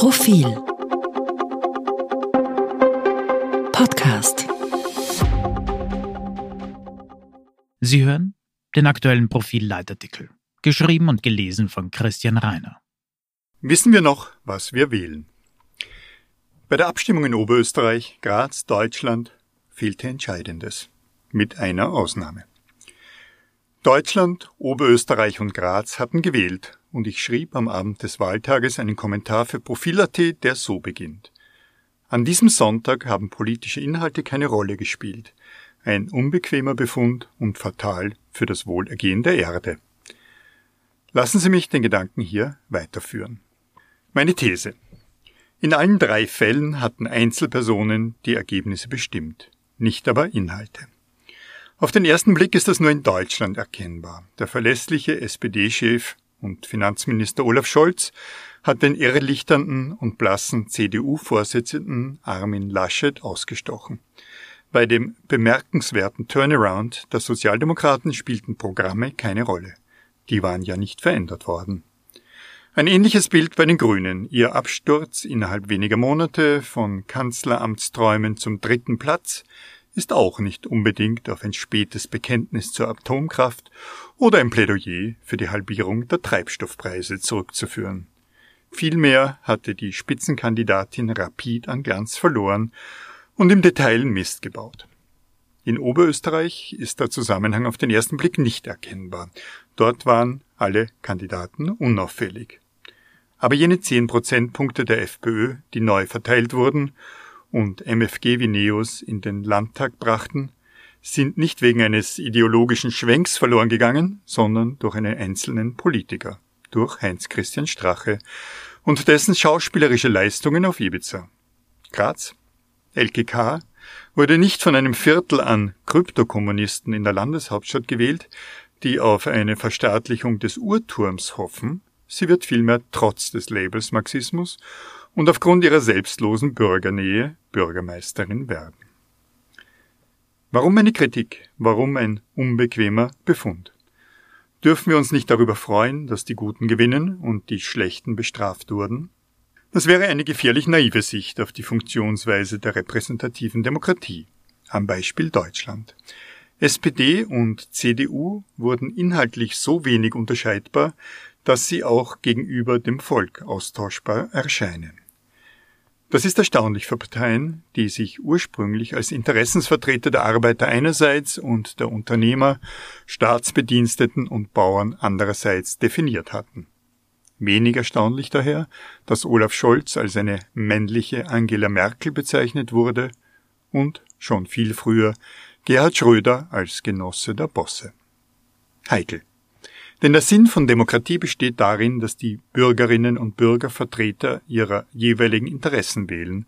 Profil 0.00 0.46
Podcast 3.70 4.46
Sie 7.80 8.04
hören 8.06 8.34
den 8.74 8.86
aktuellen 8.86 9.28
Profil-Leitartikel, 9.28 10.30
geschrieben 10.62 11.10
und 11.10 11.22
gelesen 11.22 11.68
von 11.68 11.90
Christian 11.90 12.38
Reiner. 12.38 12.80
Wissen 13.60 13.92
wir 13.92 14.00
noch, 14.00 14.30
was 14.42 14.72
wir 14.72 14.90
wählen? 14.90 15.26
Bei 16.70 16.78
der 16.78 16.88
Abstimmung 16.88 17.26
in 17.26 17.34
Oberösterreich, 17.34 18.20
Graz, 18.22 18.64
Deutschland 18.64 19.36
fehlte 19.68 20.08
Entscheidendes. 20.08 20.88
Mit 21.30 21.58
einer 21.58 21.90
Ausnahme. 21.90 22.46
Deutschland, 23.82 24.50
Oberösterreich 24.56 25.40
und 25.40 25.52
Graz 25.52 25.98
hatten 25.98 26.22
gewählt 26.22 26.79
und 26.92 27.06
ich 27.06 27.22
schrieb 27.22 27.54
am 27.54 27.68
Abend 27.68 28.02
des 28.02 28.20
Wahltages 28.20 28.78
einen 28.78 28.96
Kommentar 28.96 29.46
für 29.46 29.60
Profil.at, 29.60 30.42
der 30.42 30.54
so 30.54 30.80
beginnt. 30.80 31.32
An 32.08 32.24
diesem 32.24 32.48
Sonntag 32.48 33.06
haben 33.06 33.30
politische 33.30 33.80
Inhalte 33.80 34.22
keine 34.22 34.46
Rolle 34.46 34.76
gespielt. 34.76 35.32
Ein 35.84 36.08
unbequemer 36.08 36.74
Befund 36.74 37.28
und 37.38 37.56
fatal 37.56 38.14
für 38.32 38.46
das 38.46 38.66
Wohlergehen 38.66 39.22
der 39.22 39.38
Erde. 39.38 39.78
Lassen 41.12 41.38
Sie 41.38 41.48
mich 41.48 41.68
den 41.68 41.82
Gedanken 41.82 42.20
hier 42.20 42.58
weiterführen. 42.68 43.40
Meine 44.12 44.34
These. 44.34 44.74
In 45.60 45.72
allen 45.72 45.98
drei 45.98 46.26
Fällen 46.26 46.80
hatten 46.80 47.06
Einzelpersonen 47.06 48.14
die 48.24 48.34
Ergebnisse 48.34 48.88
bestimmt, 48.88 49.50
nicht 49.78 50.08
aber 50.08 50.34
Inhalte. 50.34 50.86
Auf 51.78 51.92
den 51.92 52.04
ersten 52.04 52.34
Blick 52.34 52.54
ist 52.54 52.68
das 52.68 52.80
nur 52.80 52.90
in 52.90 53.02
Deutschland 53.02 53.56
erkennbar. 53.56 54.24
Der 54.38 54.46
verlässliche 54.46 55.20
SPD-Chef 55.20 56.16
und 56.40 56.66
Finanzminister 56.66 57.44
Olaf 57.44 57.66
Scholz 57.66 58.12
hat 58.62 58.82
den 58.82 58.94
irrlichternden 58.94 59.92
und 59.92 60.18
blassen 60.18 60.68
CDU-Vorsitzenden 60.68 62.18
Armin 62.22 62.70
Laschet 62.70 63.22
ausgestochen. 63.22 64.00
Bei 64.72 64.86
dem 64.86 65.16
bemerkenswerten 65.26 66.28
Turnaround 66.28 67.04
der 67.12 67.20
Sozialdemokraten 67.20 68.12
spielten 68.12 68.56
Programme 68.56 69.12
keine 69.12 69.42
Rolle. 69.42 69.74
Die 70.28 70.42
waren 70.42 70.62
ja 70.62 70.76
nicht 70.76 71.00
verändert 71.00 71.46
worden. 71.46 71.82
Ein 72.72 72.86
ähnliches 72.86 73.28
Bild 73.28 73.56
bei 73.56 73.66
den 73.66 73.78
Grünen. 73.78 74.28
Ihr 74.30 74.54
Absturz 74.54 75.24
innerhalb 75.24 75.68
weniger 75.68 75.96
Monate 75.96 76.62
von 76.62 77.04
Kanzleramtsträumen 77.08 78.36
zum 78.36 78.60
dritten 78.60 78.96
Platz 78.96 79.42
ist 79.94 80.12
auch 80.12 80.38
nicht 80.38 80.66
unbedingt 80.66 81.28
auf 81.28 81.42
ein 81.42 81.52
spätes 81.52 82.06
Bekenntnis 82.06 82.72
zur 82.72 82.88
Atomkraft 82.88 83.70
oder 84.16 84.38
ein 84.38 84.50
Plädoyer 84.50 85.14
für 85.22 85.36
die 85.36 85.48
Halbierung 85.48 86.06
der 86.08 86.22
Treibstoffpreise 86.22 87.18
zurückzuführen. 87.18 88.06
Vielmehr 88.70 89.38
hatte 89.42 89.74
die 89.74 89.92
Spitzenkandidatin 89.92 91.10
rapid 91.10 91.68
an 91.68 91.82
Glanz 91.82 92.16
verloren 92.16 92.72
und 93.34 93.50
im 93.50 93.62
Detail 93.62 94.04
Mist 94.04 94.42
gebaut. 94.42 94.86
In 95.64 95.76
Oberösterreich 95.76 96.72
ist 96.78 97.00
der 97.00 97.10
Zusammenhang 97.10 97.66
auf 97.66 97.76
den 97.76 97.90
ersten 97.90 98.16
Blick 98.16 98.38
nicht 98.38 98.66
erkennbar. 98.66 99.30
Dort 99.76 100.06
waren 100.06 100.42
alle 100.56 100.88
Kandidaten 101.02 101.70
unauffällig. 101.70 102.60
Aber 103.38 103.54
jene 103.54 103.80
zehn 103.80 104.06
Prozentpunkte 104.06 104.84
der 104.84 105.02
FPÖ, 105.02 105.56
die 105.74 105.80
neu 105.80 106.06
verteilt 106.06 106.52
wurden 106.52 106.92
und 107.52 107.86
MFG 107.86 108.38
wie 108.38 108.48
Neos 108.48 109.02
in 109.02 109.20
den 109.20 109.44
Landtag 109.44 109.98
brachten, 109.98 110.52
sind 111.02 111.38
nicht 111.38 111.62
wegen 111.62 111.82
eines 111.82 112.18
ideologischen 112.18 112.90
Schwenks 112.90 113.36
verloren 113.36 113.68
gegangen, 113.68 114.20
sondern 114.24 114.78
durch 114.78 114.94
einen 114.94 115.16
einzelnen 115.16 115.76
Politiker, 115.76 116.38
durch 116.70 117.00
Heinz 117.00 117.28
Christian 117.28 117.66
Strache 117.66 118.18
und 118.82 119.08
dessen 119.08 119.34
schauspielerische 119.34 120.08
Leistungen 120.08 120.64
auf 120.64 120.80
Ibiza. 120.80 121.28
Graz, 121.92 122.34
LKK, 122.94 123.60
wurde 124.14 124.38
nicht 124.38 124.62
von 124.62 124.74
einem 124.74 124.94
Viertel 124.94 125.40
an 125.40 125.74
Kryptokommunisten 125.86 126.92
in 126.92 127.04
der 127.04 127.12
Landeshauptstadt 127.12 127.88
gewählt, 127.88 128.28
die 128.82 129.00
auf 129.00 129.26
eine 129.26 129.56
Verstaatlichung 129.56 130.38
des 130.38 130.56
Uhrturms 130.56 131.36
hoffen, 131.36 131.82
sie 132.06 132.28
wird 132.28 132.44
vielmehr 132.44 132.80
trotz 132.92 133.30
des 133.30 133.50
Labels 133.50 133.92
Marxismus 133.92 134.58
und 135.14 135.28
aufgrund 135.28 135.64
ihrer 135.64 135.80
selbstlosen 135.80 136.54
Bürgernähe 136.54 137.36
Bürgermeisterin 137.52 138.48
werden. 138.48 138.76
Warum 140.52 140.76
eine 140.78 140.92
Kritik? 140.92 141.48
Warum 141.58 141.96
ein 141.96 142.20
unbequemer 142.34 143.10
Befund? 143.24 143.72
Dürfen 144.64 144.90
wir 144.90 144.98
uns 144.98 145.12
nicht 145.12 145.30
darüber 145.30 145.56
freuen, 145.56 146.06
dass 146.06 146.24
die 146.24 146.34
Guten 146.34 146.68
gewinnen 146.68 147.16
und 147.16 147.50
die 147.50 147.60
Schlechten 147.60 148.16
bestraft 148.16 148.70
wurden? 148.70 149.10
Das 149.72 149.86
wäre 149.86 150.06
eine 150.06 150.24
gefährlich 150.24 150.66
naive 150.66 151.02
Sicht 151.02 151.40
auf 151.40 151.52
die 151.52 151.62
Funktionsweise 151.62 152.58
der 152.58 152.74
repräsentativen 152.74 153.62
Demokratie. 153.62 154.26
Am 154.68 154.86
Beispiel 154.86 155.30
Deutschland. 155.30 155.96
SPD 156.58 157.24
und 157.24 157.72
CDU 157.72 158.44
wurden 158.56 158.90
inhaltlich 158.90 159.56
so 159.56 159.84
wenig 159.84 160.14
unterscheidbar, 160.14 160.94
dass 161.44 161.66
sie 161.66 161.84
auch 161.84 162.22
gegenüber 162.22 162.78
dem 162.78 163.00
Volk 163.00 163.42
austauschbar 163.42 164.28
erscheinen. 164.32 165.00
Das 166.10 166.24
ist 166.24 166.38
erstaunlich 166.38 166.86
für 166.86 166.96
Parteien, 166.96 167.62
die 167.76 167.88
sich 167.88 168.20
ursprünglich 168.20 168.96
als 168.96 169.12
Interessensvertreter 169.12 170.10
der 170.10 170.24
Arbeiter 170.24 170.66
einerseits 170.66 171.38
und 171.38 171.78
der 171.78 171.90
Unternehmer, 171.90 172.58
Staatsbediensteten 173.06 174.26
und 174.26 174.52
Bauern 174.52 174.96
andererseits 174.98 175.78
definiert 175.78 176.32
hatten. 176.32 176.66
Wenig 177.38 177.76
erstaunlich 177.76 178.28
daher, 178.28 178.68
dass 179.06 179.24
Olaf 179.24 179.52
Scholz 179.52 179.96
als 179.96 180.16
eine 180.16 180.40
männliche 180.52 181.28
Angela 181.28 181.68
Merkel 181.68 182.10
bezeichnet 182.10 182.72
wurde 182.72 183.12
und 183.70 184.02
schon 184.18 184.46
viel 184.46 184.74
früher 184.74 185.14
Gerhard 185.64 185.96
Schröder 185.96 186.48
als 186.50 186.82
Genosse 186.82 187.36
der 187.36 187.46
Bosse. 187.46 187.92
Heikel. 188.90 189.22
Denn 190.02 190.12
der 190.14 190.22
Sinn 190.22 190.46
von 190.46 190.66
Demokratie 190.66 191.18
besteht 191.18 191.60
darin, 191.60 192.00
dass 192.00 192.16
die 192.16 192.40
Bürgerinnen 192.54 193.18
und 193.18 193.36
Bürger 193.36 193.68
Vertreter 193.68 194.40
ihrer 194.48 194.86
jeweiligen 194.92 195.46
Interessen 195.46 196.08
wählen 196.08 196.46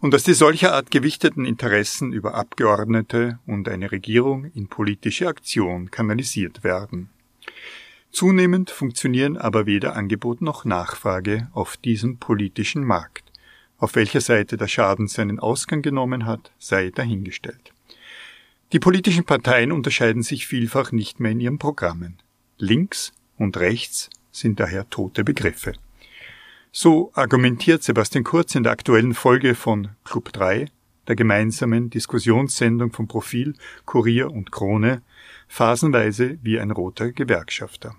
und 0.00 0.12
dass 0.12 0.24
die 0.24 0.34
solcherart 0.34 0.90
gewichteten 0.90 1.44
Interessen 1.44 2.12
über 2.12 2.34
Abgeordnete 2.34 3.38
und 3.46 3.68
eine 3.68 3.92
Regierung 3.92 4.46
in 4.46 4.66
politische 4.66 5.28
Aktion 5.28 5.92
kanalisiert 5.92 6.64
werden. 6.64 7.08
Zunehmend 8.10 8.70
funktionieren 8.70 9.36
aber 9.36 9.66
weder 9.66 9.94
Angebot 9.94 10.40
noch 10.40 10.64
Nachfrage 10.64 11.48
auf 11.52 11.76
diesem 11.76 12.16
politischen 12.16 12.82
Markt. 12.82 13.24
Auf 13.76 13.94
welcher 13.94 14.20
Seite 14.20 14.56
der 14.56 14.66
Schaden 14.66 15.06
seinen 15.06 15.38
Ausgang 15.38 15.82
genommen 15.82 16.26
hat, 16.26 16.50
sei 16.58 16.90
dahingestellt. 16.90 17.72
Die 18.72 18.80
politischen 18.80 19.24
Parteien 19.24 19.70
unterscheiden 19.70 20.22
sich 20.22 20.48
vielfach 20.48 20.90
nicht 20.90 21.20
mehr 21.20 21.30
in 21.30 21.40
ihren 21.40 21.58
Programmen. 21.58 22.18
Links 22.58 23.12
und 23.36 23.56
rechts 23.56 24.10
sind 24.32 24.58
daher 24.60 24.90
tote 24.90 25.24
Begriffe. 25.24 25.74
So 26.72 27.12
argumentiert 27.14 27.82
Sebastian 27.82 28.24
Kurz 28.24 28.54
in 28.54 28.64
der 28.64 28.72
aktuellen 28.72 29.14
Folge 29.14 29.54
von 29.54 29.90
Club 30.04 30.32
3, 30.32 30.66
der 31.06 31.16
gemeinsamen 31.16 31.88
Diskussionssendung 31.88 32.92
von 32.92 33.08
Profil, 33.08 33.54
Kurier 33.86 34.30
und 34.30 34.52
Krone, 34.52 35.02
phasenweise 35.46 36.38
wie 36.42 36.60
ein 36.60 36.70
roter 36.70 37.12
Gewerkschafter. 37.12 37.94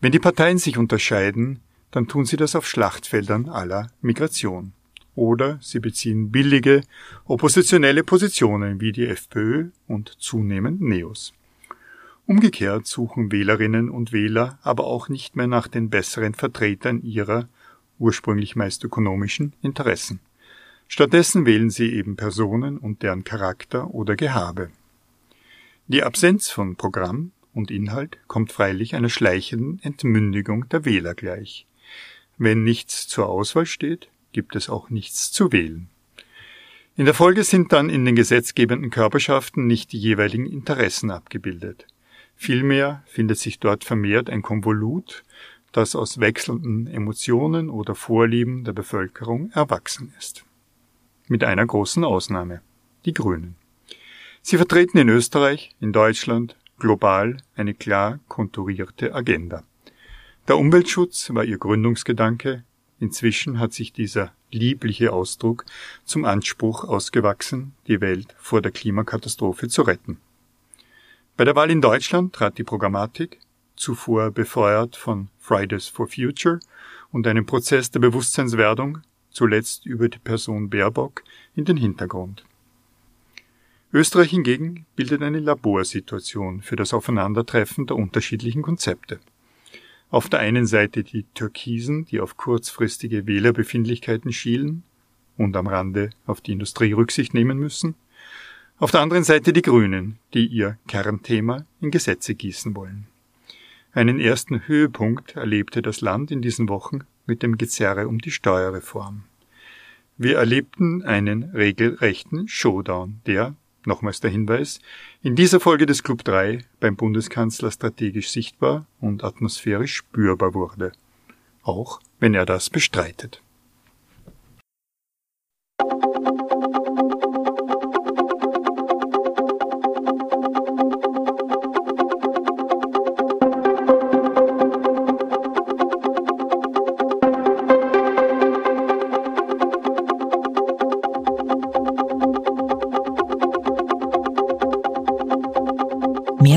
Wenn 0.00 0.12
die 0.12 0.18
Parteien 0.18 0.58
sich 0.58 0.78
unterscheiden, 0.78 1.60
dann 1.90 2.08
tun 2.08 2.26
sie 2.26 2.36
das 2.36 2.54
auf 2.54 2.68
Schlachtfeldern 2.68 3.48
aller 3.48 3.90
Migration. 4.02 4.72
Oder 5.14 5.58
sie 5.62 5.80
beziehen 5.80 6.30
billige, 6.30 6.82
oppositionelle 7.24 8.04
Positionen 8.04 8.82
wie 8.82 8.92
die 8.92 9.06
FPÖ 9.06 9.70
und 9.88 10.14
zunehmend 10.18 10.82
Neos. 10.82 11.32
Umgekehrt 12.26 12.88
suchen 12.88 13.30
Wählerinnen 13.30 13.88
und 13.88 14.12
Wähler 14.12 14.58
aber 14.62 14.84
auch 14.84 15.08
nicht 15.08 15.36
mehr 15.36 15.46
nach 15.46 15.68
den 15.68 15.90
besseren 15.90 16.34
Vertretern 16.34 17.00
ihrer, 17.02 17.48
ursprünglich 18.00 18.56
meist 18.56 18.82
ökonomischen, 18.82 19.52
Interessen. 19.62 20.18
Stattdessen 20.88 21.46
wählen 21.46 21.70
sie 21.70 21.92
eben 21.92 22.16
Personen 22.16 22.78
und 22.78 23.04
deren 23.04 23.22
Charakter 23.22 23.94
oder 23.94 24.16
Gehabe. 24.16 24.70
Die 25.86 26.02
Absenz 26.02 26.50
von 26.50 26.74
Programm 26.74 27.30
und 27.54 27.70
Inhalt 27.70 28.18
kommt 28.26 28.50
freilich 28.50 28.96
einer 28.96 29.08
schleichenden 29.08 29.80
Entmündigung 29.84 30.68
der 30.68 30.84
Wähler 30.84 31.14
gleich. 31.14 31.66
Wenn 32.38 32.64
nichts 32.64 33.06
zur 33.06 33.28
Auswahl 33.28 33.66
steht, 33.66 34.08
gibt 34.32 34.56
es 34.56 34.68
auch 34.68 34.90
nichts 34.90 35.30
zu 35.30 35.52
wählen. 35.52 35.88
In 36.96 37.04
der 37.04 37.14
Folge 37.14 37.44
sind 37.44 37.72
dann 37.72 37.88
in 37.88 38.04
den 38.04 38.16
gesetzgebenden 38.16 38.90
Körperschaften 38.90 39.66
nicht 39.66 39.92
die 39.92 39.98
jeweiligen 39.98 40.46
Interessen 40.46 41.10
abgebildet. 41.12 41.86
Vielmehr 42.36 43.02
findet 43.06 43.38
sich 43.38 43.58
dort 43.58 43.84
vermehrt 43.84 44.30
ein 44.30 44.42
Konvolut, 44.42 45.24
das 45.72 45.96
aus 45.96 46.20
wechselnden 46.20 46.86
Emotionen 46.86 47.70
oder 47.70 47.94
Vorlieben 47.94 48.64
der 48.64 48.72
Bevölkerung 48.72 49.50
erwachsen 49.50 50.12
ist. 50.18 50.44
Mit 51.28 51.42
einer 51.42 51.66
großen 51.66 52.04
Ausnahme, 52.04 52.60
die 53.04 53.12
Grünen. 53.12 53.56
Sie 54.42 54.56
vertreten 54.56 54.98
in 54.98 55.08
Österreich, 55.08 55.74
in 55.80 55.92
Deutschland, 55.92 56.56
global 56.78 57.38
eine 57.56 57.74
klar 57.74 58.20
konturierte 58.28 59.14
Agenda. 59.14 59.64
Der 60.46 60.56
Umweltschutz 60.56 61.30
war 61.34 61.42
ihr 61.42 61.58
Gründungsgedanke, 61.58 62.62
Inzwischen 62.98 63.58
hat 63.58 63.72
sich 63.74 63.92
dieser 63.92 64.32
liebliche 64.50 65.12
Ausdruck 65.12 65.66
zum 66.04 66.24
Anspruch 66.24 66.84
ausgewachsen, 66.84 67.74
die 67.88 68.00
Welt 68.00 68.34
vor 68.38 68.62
der 68.62 68.72
Klimakatastrophe 68.72 69.68
zu 69.68 69.82
retten. 69.82 70.18
Bei 71.36 71.44
der 71.44 71.54
Wahl 71.54 71.70
in 71.70 71.82
Deutschland 71.82 72.34
trat 72.34 72.56
die 72.56 72.64
Programmatik, 72.64 73.40
zuvor 73.76 74.30
befeuert 74.30 74.96
von 74.96 75.28
Fridays 75.38 75.86
for 75.86 76.08
Future 76.08 76.60
und 77.12 77.26
einem 77.26 77.44
Prozess 77.44 77.90
der 77.90 78.00
Bewusstseinswerdung, 78.00 79.02
zuletzt 79.30 79.84
über 79.84 80.08
die 80.08 80.18
Person 80.18 80.70
Baerbock, 80.70 81.22
in 81.54 81.66
den 81.66 81.76
Hintergrund. 81.76 82.46
Österreich 83.92 84.30
hingegen 84.30 84.86
bildet 84.96 85.22
eine 85.22 85.40
Laborsituation 85.40 86.62
für 86.62 86.76
das 86.76 86.94
Aufeinandertreffen 86.94 87.86
der 87.86 87.96
unterschiedlichen 87.96 88.62
Konzepte. 88.62 89.20
Auf 90.08 90.30
der 90.30 90.40
einen 90.40 90.66
Seite 90.66 91.04
die 91.04 91.24
Türkisen, 91.34 92.06
die 92.06 92.20
auf 92.20 92.38
kurzfristige 92.38 93.26
Wählerbefindlichkeiten 93.26 94.32
schielen 94.32 94.84
und 95.36 95.54
am 95.54 95.66
Rande 95.66 96.10
auf 96.26 96.40
die 96.40 96.52
Industrie 96.52 96.92
Rücksicht 96.92 97.34
nehmen 97.34 97.58
müssen. 97.58 97.94
Auf 98.78 98.90
der 98.90 99.00
anderen 99.00 99.24
Seite 99.24 99.54
die 99.54 99.62
Grünen, 99.62 100.18
die 100.34 100.46
ihr 100.46 100.76
Kernthema 100.86 101.64
in 101.80 101.90
Gesetze 101.90 102.34
gießen 102.34 102.76
wollen. 102.76 103.06
Einen 103.94 104.20
ersten 104.20 104.68
Höhepunkt 104.68 105.34
erlebte 105.34 105.80
das 105.80 106.02
Land 106.02 106.30
in 106.30 106.42
diesen 106.42 106.68
Wochen 106.68 107.00
mit 107.24 107.42
dem 107.42 107.56
Gezerre 107.56 108.06
um 108.06 108.18
die 108.18 108.30
Steuerreform. 108.30 109.24
Wir 110.18 110.36
erlebten 110.36 111.02
einen 111.02 111.44
regelrechten 111.54 112.48
Showdown, 112.48 113.22
der, 113.24 113.54
nochmals 113.86 114.20
der 114.20 114.30
Hinweis, 114.30 114.80
in 115.22 115.36
dieser 115.36 115.58
Folge 115.58 115.86
des 115.86 116.02
Club 116.02 116.22
3 116.24 116.58
beim 116.78 116.96
Bundeskanzler 116.96 117.70
strategisch 117.70 118.28
sichtbar 118.28 118.84
und 119.00 119.24
atmosphärisch 119.24 119.94
spürbar 119.94 120.52
wurde. 120.52 120.92
Auch 121.62 122.00
wenn 122.20 122.34
er 122.34 122.44
das 122.44 122.68
bestreitet. 122.68 123.40